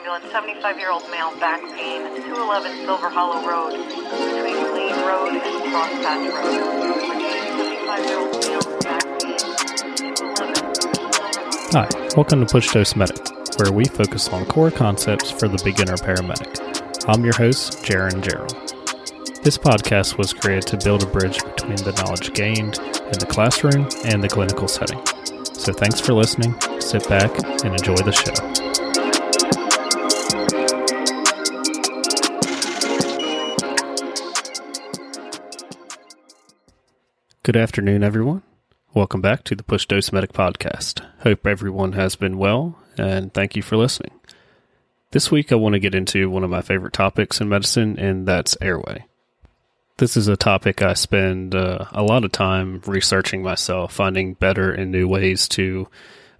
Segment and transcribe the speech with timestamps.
[0.00, 6.56] ambulance, 75-year-old male, back pain, 211 Silver Hollow Road, between Road and Crosspatch Road.
[7.60, 9.36] 75-year-old male, back pain,
[11.72, 11.86] Hi,
[12.16, 13.18] welcome to Push Dose Medic,
[13.58, 17.04] where we focus on core concepts for the beginner paramedic.
[17.06, 18.54] I'm your host, Jaron Gerald.
[19.42, 23.86] This podcast was created to build a bridge between the knowledge gained in the classroom
[24.04, 25.04] and the clinical setting.
[25.52, 27.30] So thanks for listening, sit back,
[27.64, 28.69] and enjoy the show.
[37.50, 38.42] Good afternoon, everyone.
[38.94, 41.04] Welcome back to the Push Dose Medic podcast.
[41.22, 44.12] Hope everyone has been well, and thank you for listening.
[45.10, 48.24] This week, I want to get into one of my favorite topics in medicine, and
[48.24, 49.04] that's airway.
[49.96, 54.70] This is a topic I spend uh, a lot of time researching myself, finding better
[54.70, 55.88] and new ways to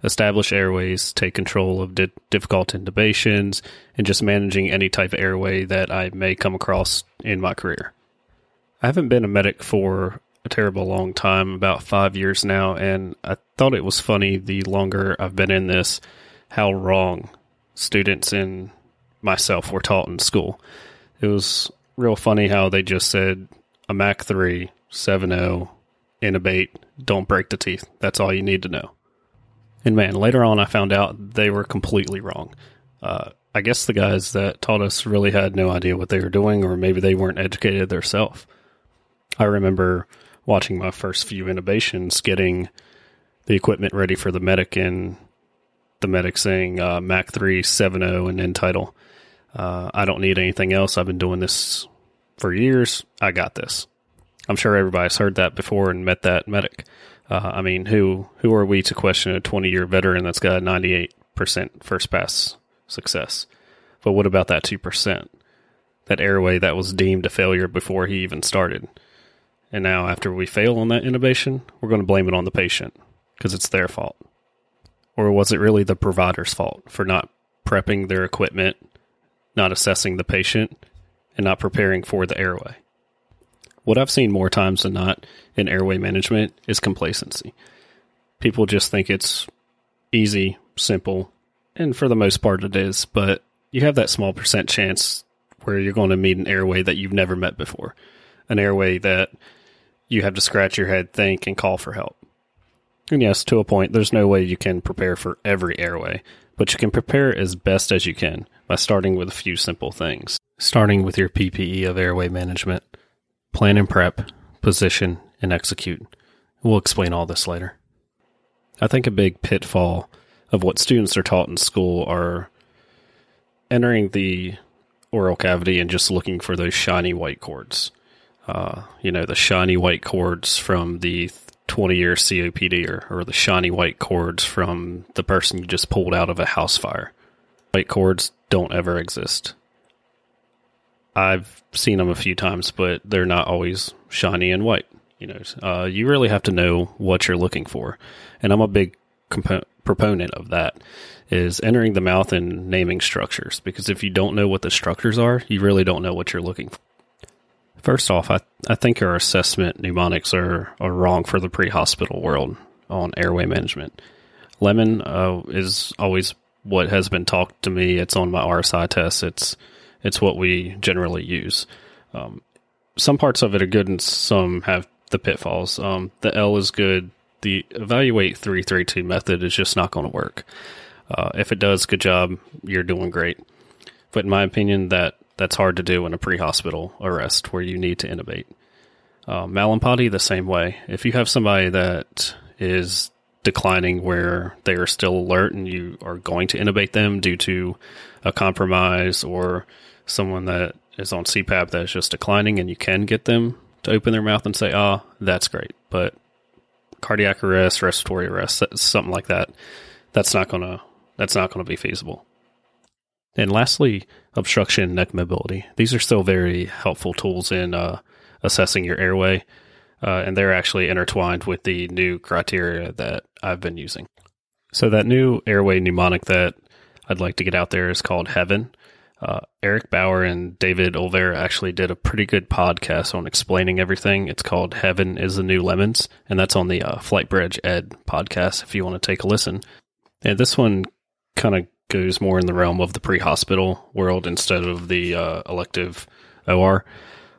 [0.05, 3.61] establish airways, take control of di- difficult intubations,
[3.97, 7.91] and just managing any type of airway that I may come across in my career.
[8.81, 13.15] I haven't been a medic for a terrible long time, about five years now, and
[13.23, 16.01] I thought it was funny the longer I've been in this,
[16.49, 17.29] how wrong
[17.75, 18.71] students and
[19.21, 20.59] myself were taught in school.
[21.19, 23.47] It was real funny how they just said
[23.87, 25.69] a Mac 3, 7.0,
[26.21, 26.69] intubate,
[27.03, 27.83] don't break the teeth.
[27.99, 28.91] That's all you need to know.
[29.85, 32.53] And man, later on I found out they were completely wrong.
[33.01, 36.29] Uh, I guess the guys that taught us really had no idea what they were
[36.29, 38.45] doing, or maybe they weren't educated themselves.
[39.37, 40.07] I remember
[40.45, 42.69] watching my first few intubations, getting
[43.45, 45.17] the equipment ready for the medic, and
[45.99, 48.95] the medic saying uh, Mac 3 7.0 and end title.
[49.53, 50.97] Uh, I don't need anything else.
[50.97, 51.87] I've been doing this
[52.37, 53.03] for years.
[53.19, 53.87] I got this.
[54.49, 56.85] I'm sure everybody's heard that before and met that medic.
[57.29, 60.57] Uh, I mean, who who are we to question a 20 year veteran that's got
[60.57, 63.45] a 98% first pass success?
[64.03, 65.27] But what about that 2%?
[66.05, 68.87] That airway that was deemed a failure before he even started.
[69.71, 72.51] And now, after we fail on that intubation, we're going to blame it on the
[72.51, 72.93] patient
[73.37, 74.17] because it's their fault.
[75.15, 77.29] Or was it really the provider's fault for not
[77.65, 78.75] prepping their equipment,
[79.55, 80.85] not assessing the patient,
[81.37, 82.75] and not preparing for the airway?
[83.83, 87.53] What I've seen more times than not in airway management is complacency.
[88.39, 89.47] People just think it's
[90.11, 91.31] easy, simple,
[91.75, 95.23] and for the most part it is, but you have that small percent chance
[95.63, 97.95] where you're going to meet an airway that you've never met before,
[98.49, 99.31] an airway that
[100.11, 102.17] you have to scratch your head, think, and call for help.
[103.09, 106.21] And yes, to a point, there's no way you can prepare for every airway,
[106.57, 109.91] but you can prepare as best as you can by starting with a few simple
[109.91, 110.37] things.
[110.57, 112.83] Starting with your PPE of airway management,
[113.53, 114.29] plan and prep,
[114.61, 116.05] position, and execute.
[116.61, 117.77] We'll explain all this later.
[118.81, 120.09] I think a big pitfall
[120.51, 122.49] of what students are taught in school are
[123.69, 124.55] entering the
[125.11, 127.91] oral cavity and just looking for those shiny white cords.
[128.47, 131.29] Uh, you know, the shiny white cords from the
[131.67, 136.13] 20 year COPD or, or the shiny white cords from the person you just pulled
[136.13, 137.13] out of a house fire.
[137.71, 139.53] White cords don't ever exist.
[141.15, 144.85] I've seen them a few times, but they're not always shiny and white.
[145.19, 147.99] You know, uh, you really have to know what you're looking for,
[148.41, 148.97] and I'm a big
[149.29, 150.75] compo- proponent of that.
[151.29, 155.17] Is entering the mouth and naming structures because if you don't know what the structures
[155.17, 156.79] are, you really don't know what you're looking for.
[157.83, 162.21] First off, I, I think our assessment mnemonics are, are wrong for the pre hospital
[162.21, 162.55] world
[162.89, 164.01] on airway management.
[164.59, 167.97] Lemon uh, is always what has been talked to me.
[167.97, 169.23] It's on my RSI test.
[169.23, 169.57] It's
[170.03, 171.65] it's what we generally use.
[172.13, 172.41] Um,
[172.97, 175.79] some parts of it are good, and some have the pitfalls.
[175.79, 177.09] Um, the L is good.
[177.41, 180.45] The evaluate three three two method is just not going to work.
[181.09, 182.37] Uh, if it does, good job.
[182.63, 183.39] You're doing great.
[184.11, 187.77] But in my opinion, that that's hard to do in a pre-hospital arrest where you
[187.77, 188.45] need to intubate.
[189.27, 190.77] Uh, Mallampati the same way.
[190.87, 193.11] If you have somebody that is
[193.43, 197.75] declining where they are still alert and you are going to intubate them due to
[198.23, 199.65] a compromise or
[200.05, 203.91] someone that is on CPAP that is just declining and you can get them to
[203.91, 205.73] open their mouth and say, ah, that's great.
[205.89, 206.13] But
[207.01, 209.49] cardiac arrest, respiratory arrest, something like that,
[210.13, 210.81] that's not going to,
[211.17, 212.25] that's not going to be feasible.
[213.35, 215.65] And lastly, obstruction neck mobility.
[215.77, 218.01] These are still very helpful tools in uh,
[218.43, 219.43] assessing your airway,
[220.03, 224.07] uh, and they're actually intertwined with the new criteria that I've been using.
[224.73, 226.55] So that new airway mnemonic that
[227.07, 228.73] I'd like to get out there is called Heaven.
[229.21, 234.27] Uh, Eric Bauer and David Olvera actually did a pretty good podcast on explaining everything.
[234.27, 238.73] It's called Heaven is the New Lemons, and that's on the uh, FlightBridgeED podcast if
[238.73, 239.61] you want to take a listen.
[240.23, 240.85] And this one
[241.35, 245.41] kind of goes more in the realm of the pre-hospital world instead of the uh,
[245.47, 246.07] elective
[246.47, 246.85] OR.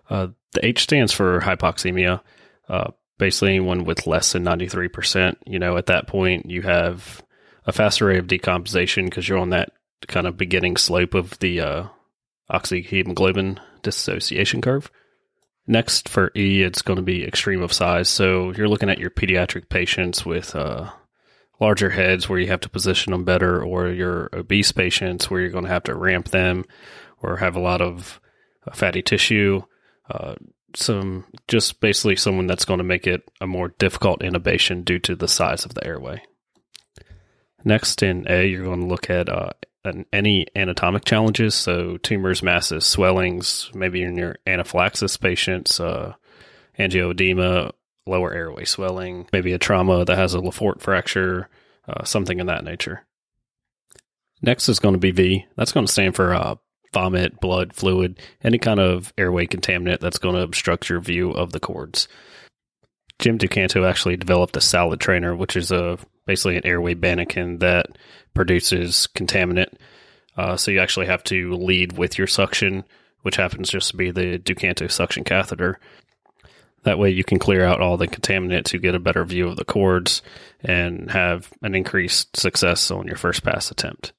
[0.08, 2.20] Uh, the H stands for hypoxemia.
[2.68, 7.22] Uh, basically, anyone with less than 93%, you know, at that point, you have
[7.66, 9.70] a faster rate of decomposition because you're on that
[10.06, 11.86] kind of beginning slope of the uh,
[12.50, 14.90] oxyhemoglobin dissociation curve.
[15.66, 18.08] Next for E, it's going to be extreme of size.
[18.08, 20.90] So you're looking at your pediatric patients with uh,
[21.62, 25.50] larger heads where you have to position them better, or your obese patients where you're
[25.50, 26.64] going to have to ramp them
[27.22, 28.20] or have a lot of
[28.66, 29.62] uh, fatty tissue.
[30.10, 30.34] Uh,
[30.74, 35.14] some just basically someone that's going to make it a more difficult intubation due to
[35.14, 36.20] the size of the airway.
[37.64, 39.50] Next in A, you're going to look at uh,
[40.12, 46.14] any anatomic challenges, so tumors, masses, swellings, maybe in your anaphylaxis patients, uh,
[46.78, 47.72] angioedema,
[48.06, 51.48] lower airway swelling, maybe a trauma that has a Le Fort fracture,
[51.88, 53.04] uh, something in that nature.
[54.40, 55.46] Next is going to be V.
[55.56, 56.56] That's going to stand for uh,
[56.92, 61.52] vomit, blood, fluid, any kind of airway contaminant that's going to obstruct your view of
[61.52, 62.08] the cords.
[63.18, 67.86] Jim Ducanto actually developed a salad trainer, which is a basically an airway bannequin that
[68.34, 69.72] produces contaminant.
[70.36, 72.84] Uh, so you actually have to lead with your suction,
[73.22, 75.78] which happens just to be the Ducanto suction catheter.
[76.84, 79.56] That way you can clear out all the contaminant to get a better view of
[79.56, 80.22] the cords
[80.60, 84.12] and have an increased success on your first pass attempt.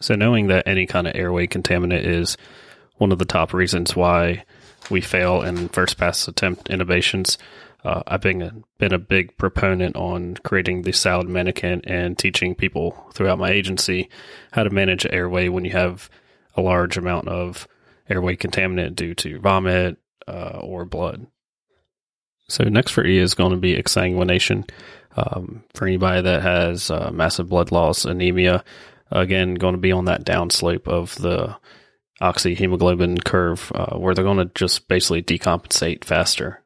[0.00, 2.36] So knowing that any kind of airway contaminant is
[2.96, 4.44] one of the top reasons why
[4.90, 7.38] we fail in first pass attempt intubations,
[7.84, 12.54] uh, I've been a, been a big proponent on creating the salad mannequin and teaching
[12.54, 14.08] people throughout my agency
[14.52, 16.10] how to manage airway when you have
[16.54, 17.66] a large amount of
[18.08, 19.96] airway contaminant due to vomit
[20.28, 21.26] uh, or blood.
[22.48, 24.68] So next for E is going to be exsanguination.
[25.16, 28.64] Um, for anybody that has uh, massive blood loss, anemia,
[29.10, 31.56] again, going to be on that downslope of the
[32.20, 36.62] oxyhemoglobin curve uh, where they're going to just basically decompensate faster.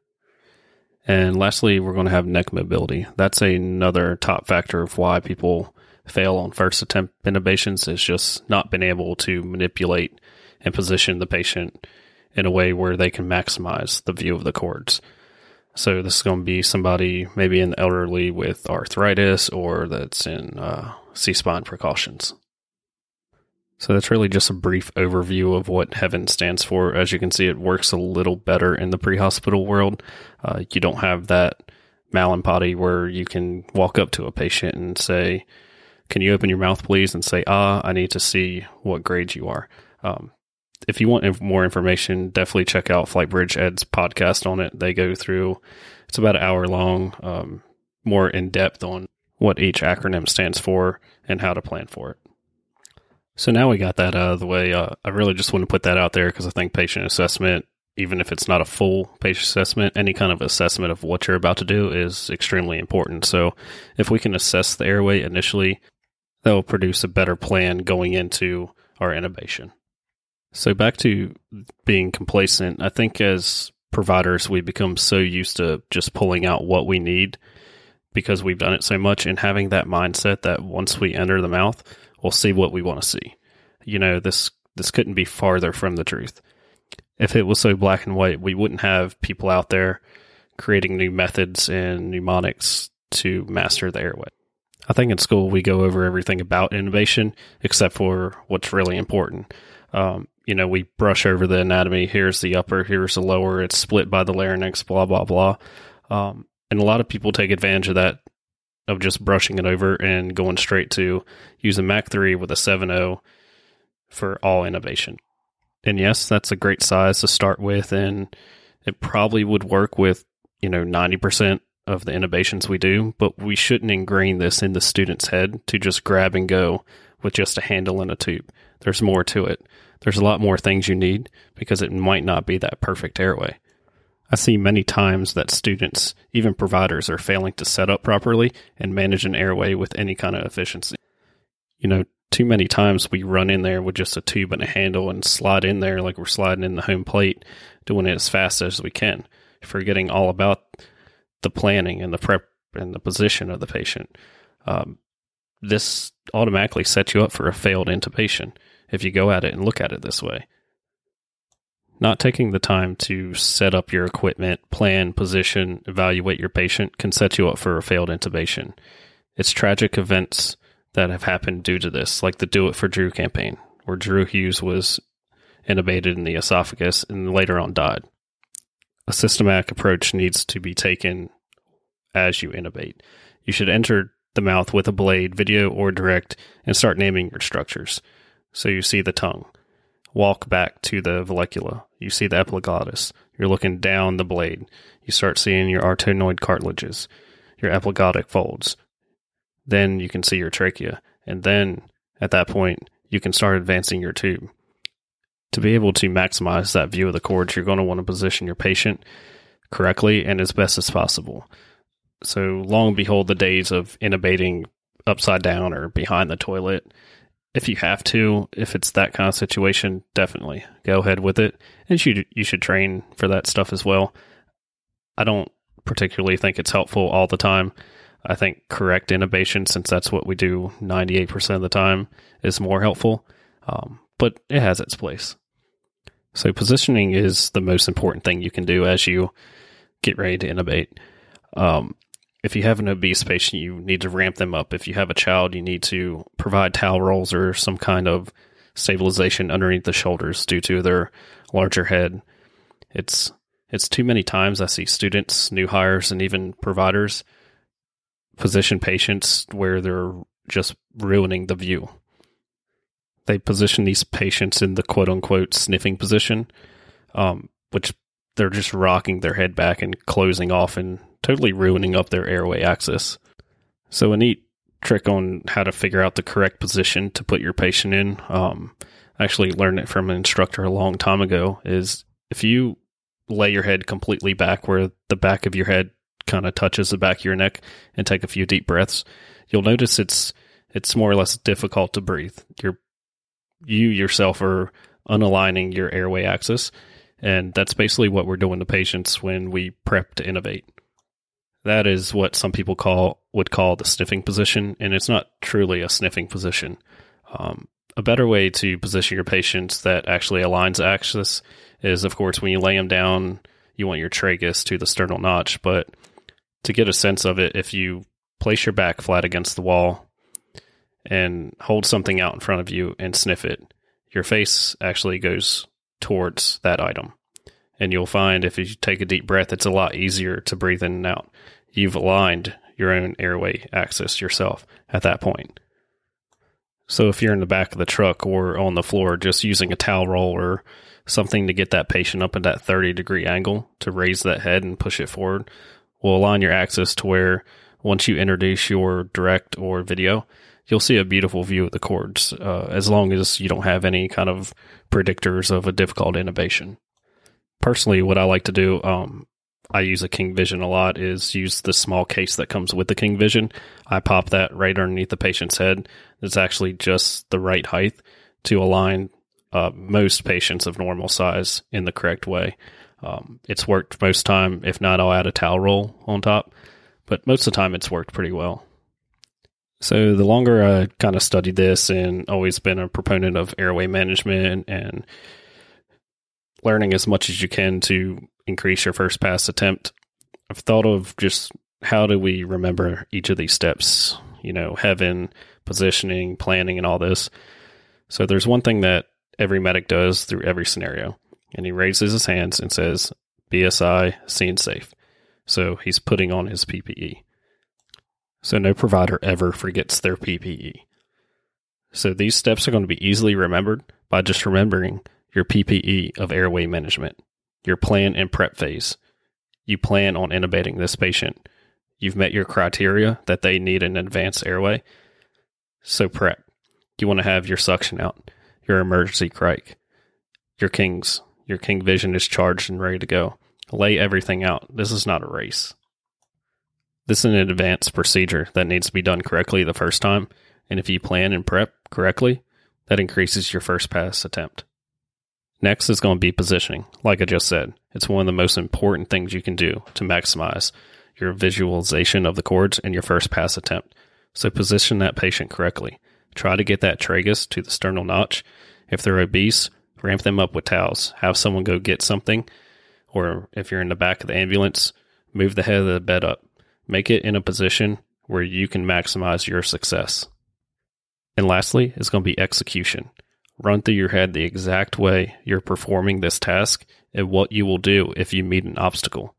[1.07, 3.07] And lastly, we're going to have neck mobility.
[3.15, 5.73] That's another top factor of why people
[6.05, 10.19] fail on first attempt intubations is just not being able to manipulate
[10.61, 11.87] and position the patient
[12.35, 15.01] in a way where they can maximize the view of the cords.
[15.77, 20.57] So this is going to be somebody maybe the elderly with arthritis or that's in
[20.57, 22.33] uh, C-spine precautions.
[23.77, 26.95] So that's really just a brief overview of what Heaven stands for.
[26.95, 30.01] As you can see, it works a little better in the pre-hospital world.
[30.43, 31.71] Uh, you don't have that
[32.11, 35.45] Mallampati where you can walk up to a patient and say,
[36.09, 39.35] "Can you open your mouth, please?" and say, "Ah, I need to see what grade
[39.35, 39.69] you are."
[40.01, 40.31] Um,
[40.87, 44.77] if you want more information, definitely check out FlightBridgeED's podcast on it.
[44.77, 45.59] They go through;
[46.07, 47.63] it's about an hour long, um,
[48.03, 49.07] more in depth on
[49.37, 52.17] what each acronym stands for and how to plan for it.
[53.35, 54.73] So now we got that out of the way.
[54.73, 57.65] Uh, I really just want to put that out there because I think patient assessment,
[57.95, 61.37] even if it's not a full patient assessment, any kind of assessment of what you're
[61.37, 63.25] about to do is extremely important.
[63.25, 63.53] So
[63.95, 65.79] if we can assess the airway initially,
[66.43, 69.71] that will produce a better plan going into our intubation.
[70.57, 71.35] So back to
[71.85, 76.87] being complacent, I think as providers, we become so used to just pulling out what
[76.87, 77.37] we need
[78.11, 81.47] because we've done it so much and having that mindset that once we enter the
[81.47, 81.83] mouth,
[82.23, 83.35] we'll see what we want to see.
[83.85, 86.41] You know, this this couldn't be farther from the truth.
[87.19, 90.01] If it was so black and white, we wouldn't have people out there
[90.57, 94.29] creating new methods and mnemonics to master the airway.
[94.89, 99.53] I think in school we go over everything about intubation except for what's really important.
[99.93, 102.07] Um, you know, we brush over the anatomy.
[102.07, 103.61] Here's the upper, here's the lower.
[103.61, 105.57] It's split by the larynx, blah blah blah.
[106.09, 108.21] Um, and a lot of people take advantage of that
[108.87, 111.23] of just brushing it over and going straight to
[111.59, 113.19] use a Mac 3 with a 7.0
[114.07, 115.17] for all intubation.
[115.83, 118.33] And yes, that's a great size to start with, and
[118.85, 120.23] it probably would work with,
[120.61, 124.81] you know, 90% of the intubations we do, but we shouldn't ingrain this in the
[124.81, 126.85] student's head to just grab and go
[127.27, 128.49] with just a handle and a tube.
[128.79, 129.67] There's more to it.
[129.99, 133.57] There's a lot more things you need because it might not be that perfect airway.
[134.31, 138.95] I see many times that students, even providers, are failing to set up properly and
[138.95, 140.95] manage an airway with any kind of efficiency.
[141.79, 144.65] You know, too many times we run in there with just a tube and a
[144.65, 147.43] handle and slide in there like we're sliding in the home plate,
[147.85, 149.27] doing it as fast as we can,
[149.63, 150.63] forgetting all about
[151.41, 154.17] the planning and the prep and the position of the patient.
[154.65, 154.99] Um,
[155.61, 158.51] this automatically sets you up for a failed intubation
[158.91, 160.45] if you go at it and look at it this way.
[161.99, 167.11] Not taking the time to set up your equipment, plan, position, evaluate your patient can
[167.11, 168.73] set you up for a failed intubation.
[169.35, 170.57] It's tragic events
[170.93, 174.25] that have happened due to this, like the Do It for Drew campaign, where Drew
[174.25, 174.99] Hughes was
[175.67, 178.03] intubated in the esophagus and later on died.
[179.07, 181.29] A systematic approach needs to be taken
[182.13, 183.01] as you intubate.
[183.43, 187.41] You should enter the mouth with a blade, video or direct, and start naming your
[187.41, 188.01] structures.
[188.53, 189.45] So you see the tongue.
[190.13, 191.83] Walk back to the vallecula.
[191.99, 193.11] You see the epiglottis.
[193.37, 194.65] You're looking down the blade.
[195.03, 197.07] You start seeing your arytenoid cartilages,
[197.61, 198.77] your epiglottic folds.
[199.65, 201.01] Then you can see your trachea.
[201.25, 201.81] And then
[202.21, 204.49] at that point, you can start advancing your tube.
[205.53, 208.03] To be able to maximize that view of the cords, you're going to want to
[208.03, 209.03] position your patient
[209.71, 211.49] correctly and as best as possible.
[212.23, 214.65] So long behold the days of intubating
[215.05, 216.91] upside down or behind the toilet.
[217.53, 221.59] If you have to, if it's that kind of situation, definitely go ahead with it.
[221.89, 224.13] And you you should train for that stuff as well.
[225.17, 225.51] I don't
[225.85, 227.71] particularly think it's helpful all the time.
[228.25, 232.07] I think correct intubation, since that's what we do 98% of the time,
[232.43, 233.25] is more helpful.
[233.67, 235.35] Um, but it has its place.
[236.33, 239.31] So positioning is the most important thing you can do as you
[240.01, 240.89] get ready to intubate.
[241.55, 241.95] Um,
[242.47, 244.73] if you have an obese patient, you need to ramp them up.
[244.73, 248.31] If you have a child, you need to provide towel rolls or some kind of
[248.73, 251.11] stabilization underneath the shoulders due to their
[251.51, 252.21] larger head.
[252.89, 253.33] It's
[253.69, 257.25] it's too many times I see students, new hires, and even providers
[258.37, 260.13] position patients where they're
[260.47, 261.89] just ruining the view.
[263.25, 266.49] They position these patients in the quote unquote sniffing position,
[267.13, 267.93] um, which
[268.37, 272.61] they're just rocking their head back and closing off and totally ruining up their airway
[272.61, 273.17] axis.
[273.89, 274.43] So, a neat
[274.81, 278.21] trick on how to figure out the correct position to put your patient in.
[278.29, 278.73] Um,
[279.19, 281.59] I actually learned it from an instructor a long time ago.
[281.65, 282.77] Is if you
[283.27, 285.89] lay your head completely back where the back of your head
[286.27, 287.61] kind of touches the back of your neck
[287.95, 289.03] and take a few deep breaths,
[289.49, 290.31] you'll notice it's
[290.73, 292.37] it's more or less difficult to breathe.
[292.63, 292.79] You're
[293.65, 294.71] you yourself are
[295.09, 296.71] unaligning your airway axis,
[297.19, 300.63] and that's basically what we're doing to patients when we prep to intubate.
[301.67, 305.81] That is what some people call would call the sniffing position, and it's not truly
[305.81, 306.77] a sniffing position.
[307.37, 311.41] Um, a better way to position your patients that actually aligns axis
[311.81, 313.41] is, of course, when you lay them down,
[313.75, 315.61] you want your tragus to the sternal notch.
[315.61, 315.89] But
[316.63, 318.05] to get a sense of it, if you
[318.39, 320.07] place your back flat against the wall
[321.05, 323.61] and hold something out in front of you and sniff it,
[324.11, 325.67] your face actually goes
[325.99, 327.11] towards that item.
[327.77, 330.81] And you'll find if you take a deep breath, it's a lot easier to breathe
[330.81, 331.29] in and out.
[331.77, 335.59] You've aligned your own airway axis yourself at that point.
[336.87, 339.71] So if you're in the back of the truck or on the floor, just using
[339.71, 340.63] a towel roll or
[341.05, 344.63] something to get that patient up at that 30 degree angle to raise that head
[344.63, 345.51] and push it forward
[346.01, 347.45] will align your axis to where
[347.83, 350.25] once you introduce your direct or video,
[350.65, 353.85] you'll see a beautiful view of the cords uh, as long as you don't have
[353.85, 354.51] any kind of
[354.89, 356.77] predictors of a difficult intubation.
[357.61, 359.27] Personally, what I like to do, um,
[359.69, 362.87] I use a King Vision a lot, is use the small case that comes with
[362.87, 363.51] the King Vision.
[363.85, 365.89] I pop that right underneath the patient's head.
[366.21, 367.95] It's actually just the right height
[368.43, 369.09] to align
[369.51, 372.55] uh, most patients of normal size in the correct way.
[373.03, 374.61] Um, it's worked most time.
[374.63, 376.53] If not, I'll add a towel roll on top.
[377.05, 378.65] But most of the time, it's worked pretty well.
[379.79, 383.87] So the longer I kind of studied this and always been a proponent of airway
[383.87, 385.05] management and
[386.63, 389.91] learning as much as you can to increase your first pass attempt,
[390.49, 394.17] I've thought of just how do we remember each of these steps?
[394.41, 395.31] You know, heaven,
[395.65, 397.29] positioning, planning, and all this.
[398.09, 399.05] So there's one thing that
[399.37, 401.17] every medic does through every scenario,
[401.53, 403.11] and he raises his hands and says,
[403.51, 404.93] BSI, scene safe.
[405.45, 407.23] So he's putting on his PPE.
[408.41, 410.81] So no provider ever forgets their PPE.
[411.91, 415.01] So these steps are going to be easily remembered by just remembering
[415.37, 417.15] your PPE of airway management,
[417.63, 418.97] your plan and prep phase.
[419.65, 421.47] You plan on intubating this patient.
[421.99, 424.81] You've met your criteria that they need an advanced airway.
[425.83, 426.43] So prep.
[426.99, 428.31] You want to have your suction out,
[428.67, 429.77] your emergency crike,
[430.59, 433.37] your kings, your king vision is charged and ready to go.
[433.71, 434.75] Lay everything out.
[434.75, 435.75] This is not a race.
[437.05, 440.29] This is an advanced procedure that needs to be done correctly the first time,
[440.67, 442.41] and if you plan and prep correctly,
[442.87, 444.63] that increases your first pass attempt.
[445.61, 446.85] Next is going to be positioning.
[447.03, 450.03] Like I just said, it's one of the most important things you can do to
[450.03, 450.71] maximize
[451.19, 453.95] your visualization of the cords in your first pass attempt.
[454.33, 455.99] So position that patient correctly.
[456.35, 458.43] Try to get that tragus to the sternal notch.
[458.89, 459.71] If they're obese,
[460.03, 461.13] ramp them up with towels.
[461.17, 462.47] Have someone go get something.
[463.07, 464.93] Or if you're in the back of the ambulance,
[465.33, 466.45] move the head of the bed up.
[466.87, 467.97] Make it in a position
[468.27, 470.27] where you can maximize your success.
[471.35, 473.09] And lastly, is going to be execution.
[473.59, 477.79] Run through your head the exact way you're performing this task and what you will
[477.79, 479.35] do if you meet an obstacle.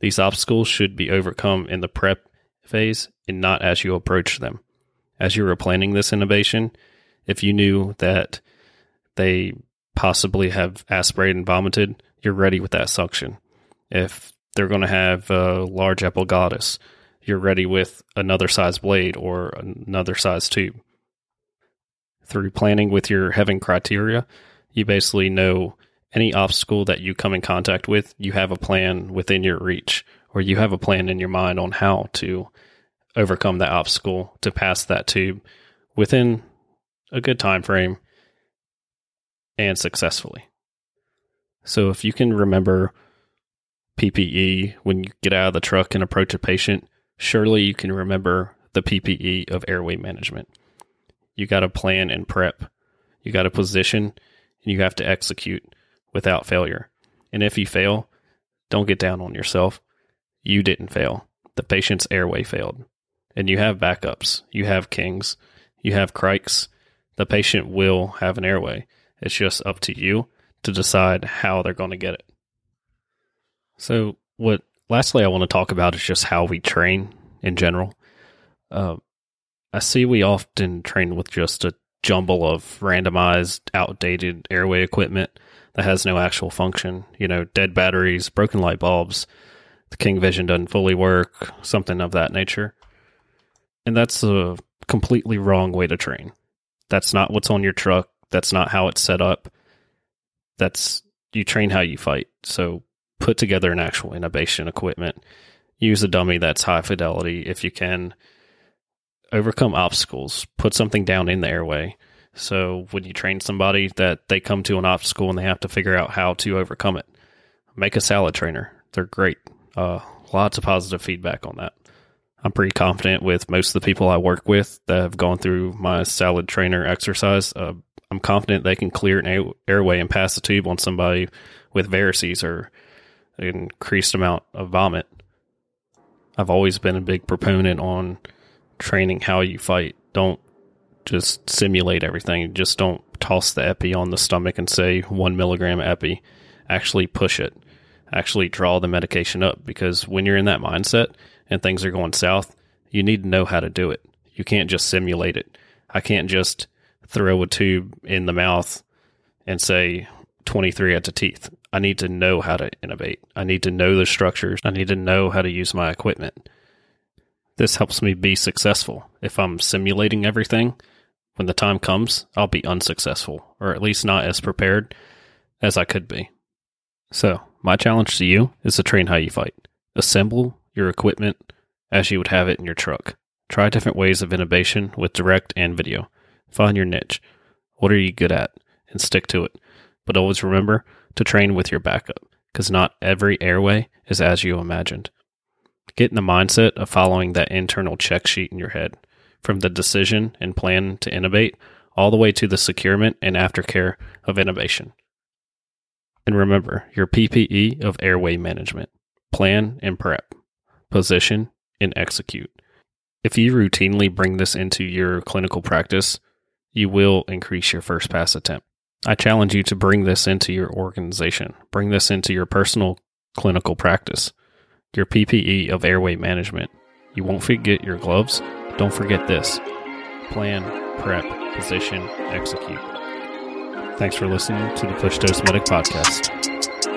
[0.00, 2.28] These obstacles should be overcome in the prep
[2.62, 4.60] phase and not as you approach them.
[5.18, 6.72] As you were planning this intubation,
[7.26, 8.40] if you knew that
[9.16, 9.54] they
[9.96, 13.38] possibly have aspirated and vomited, you're ready with that suction.
[13.90, 16.78] If they're going to have a large epiglottis,
[17.22, 20.80] you're ready with another size blade or another size tube.
[22.28, 24.26] Through planning with your Heaven criteria,
[24.72, 25.76] you basically know
[26.12, 30.04] any obstacle that you come in contact with, you have a plan within your reach,
[30.34, 32.48] or you have a plan in your mind on how to
[33.16, 35.40] overcome that obstacle to pass that tube
[35.96, 36.42] within
[37.10, 37.96] a good time frame
[39.56, 40.44] and successfully.
[41.64, 42.92] So if you can remember
[43.98, 47.90] PPE when you get out of the truck and approach a patient, surely you can
[47.90, 50.48] remember the PPE of airway management.
[51.38, 52.64] You got to plan and prep.
[53.22, 54.06] You got to position
[54.64, 55.62] and you have to execute
[56.12, 56.90] without failure.
[57.32, 58.08] And if you fail,
[58.70, 59.80] don't get down on yourself.
[60.42, 61.28] You didn't fail.
[61.54, 62.84] The patient's airway failed.
[63.36, 64.42] And you have backups.
[64.50, 65.36] You have kings.
[65.80, 66.66] You have crikes.
[67.14, 68.88] The patient will have an airway.
[69.22, 70.26] It's just up to you
[70.64, 72.24] to decide how they're going to get it.
[73.76, 77.94] So, what lastly I want to talk about is just how we train in general.
[78.72, 78.96] Uh,
[79.72, 85.30] I see we often train with just a jumble of randomized, outdated airway equipment
[85.74, 87.04] that has no actual function.
[87.18, 89.26] You know, dead batteries, broken light bulbs,
[89.90, 92.74] the King Vision doesn't fully work, something of that nature.
[93.86, 94.56] And that's a
[94.86, 96.32] completely wrong way to train.
[96.88, 98.08] That's not what's on your truck.
[98.30, 99.48] That's not how it's set up.
[100.58, 102.28] That's you train how you fight.
[102.42, 102.82] So
[103.20, 105.24] put together an actual intubation equipment.
[105.78, 108.14] Use a dummy that's high fidelity if you can.
[109.32, 110.46] Overcome obstacles.
[110.56, 111.96] Put something down in the airway.
[112.34, 115.68] So when you train somebody that they come to an obstacle and they have to
[115.68, 117.06] figure out how to overcome it,
[117.76, 118.72] make a salad trainer.
[118.92, 119.38] They're great.
[119.76, 120.00] Uh,
[120.32, 121.74] lots of positive feedback on that.
[122.42, 125.72] I'm pretty confident with most of the people I work with that have gone through
[125.72, 127.52] my salad trainer exercise.
[127.54, 127.74] Uh,
[128.10, 131.28] I'm confident they can clear an airway and pass the tube on somebody
[131.72, 132.70] with varices or
[133.36, 135.06] an increased amount of vomit.
[136.36, 138.18] I've always been a big proponent on
[138.78, 139.96] training how you fight.
[140.12, 140.40] Don't
[141.04, 142.52] just simulate everything.
[142.54, 146.22] Just don't toss the epi on the stomach and say one milligram epi.
[146.68, 147.56] Actually push it.
[148.12, 151.12] Actually draw the medication up because when you're in that mindset
[151.50, 152.54] and things are going south,
[152.90, 154.04] you need to know how to do it.
[154.34, 155.58] You can't just simulate it.
[155.90, 156.66] I can't just
[157.06, 158.82] throw a tube in the mouth
[159.46, 160.06] and say
[160.44, 161.50] 23 at the teeth.
[161.72, 163.18] I need to know how to intubate.
[163.36, 164.60] I need to know the structures.
[164.64, 166.48] I need to know how to use my equipment.
[167.58, 169.10] This helps me be successful.
[169.20, 170.74] If I'm simulating everything,
[171.34, 174.94] when the time comes, I'll be unsuccessful, or at least not as prepared
[175.60, 176.30] as I could be.
[177.12, 179.54] So, my challenge to you is to train how you fight.
[179.96, 181.52] Assemble your equipment
[181.90, 183.16] as you would have it in your truck.
[183.48, 186.08] Try different ways of intubation with direct and video.
[186.48, 187.20] Find your niche.
[187.76, 188.52] What are you good at?
[188.90, 189.58] And stick to it.
[190.06, 190.84] But always remember
[191.16, 195.10] to train with your backup, because not every airway is as you imagined.
[195.98, 198.96] Get in the mindset of following that internal check sheet in your head
[199.42, 201.56] from the decision and plan to intubate
[201.96, 204.92] all the way to the securement and aftercare of intubation.
[206.24, 208.90] And remember your PPE of airway management
[209.32, 210.36] plan and prep,
[210.88, 212.52] position and execute.
[213.24, 216.20] If you routinely bring this into your clinical practice,
[216.72, 218.64] you will increase your first pass attempt.
[219.04, 223.00] I challenge you to bring this into your organization, bring this into your personal
[223.36, 224.32] clinical practice,
[224.98, 226.70] your PPE of airway management.
[227.14, 228.42] You won't forget your gloves,
[228.76, 229.60] don't forget this
[230.30, 230.62] plan,
[231.00, 231.24] prep,
[231.56, 232.80] position, execute.
[233.98, 236.87] Thanks for listening to the Push Dose Medic Podcast.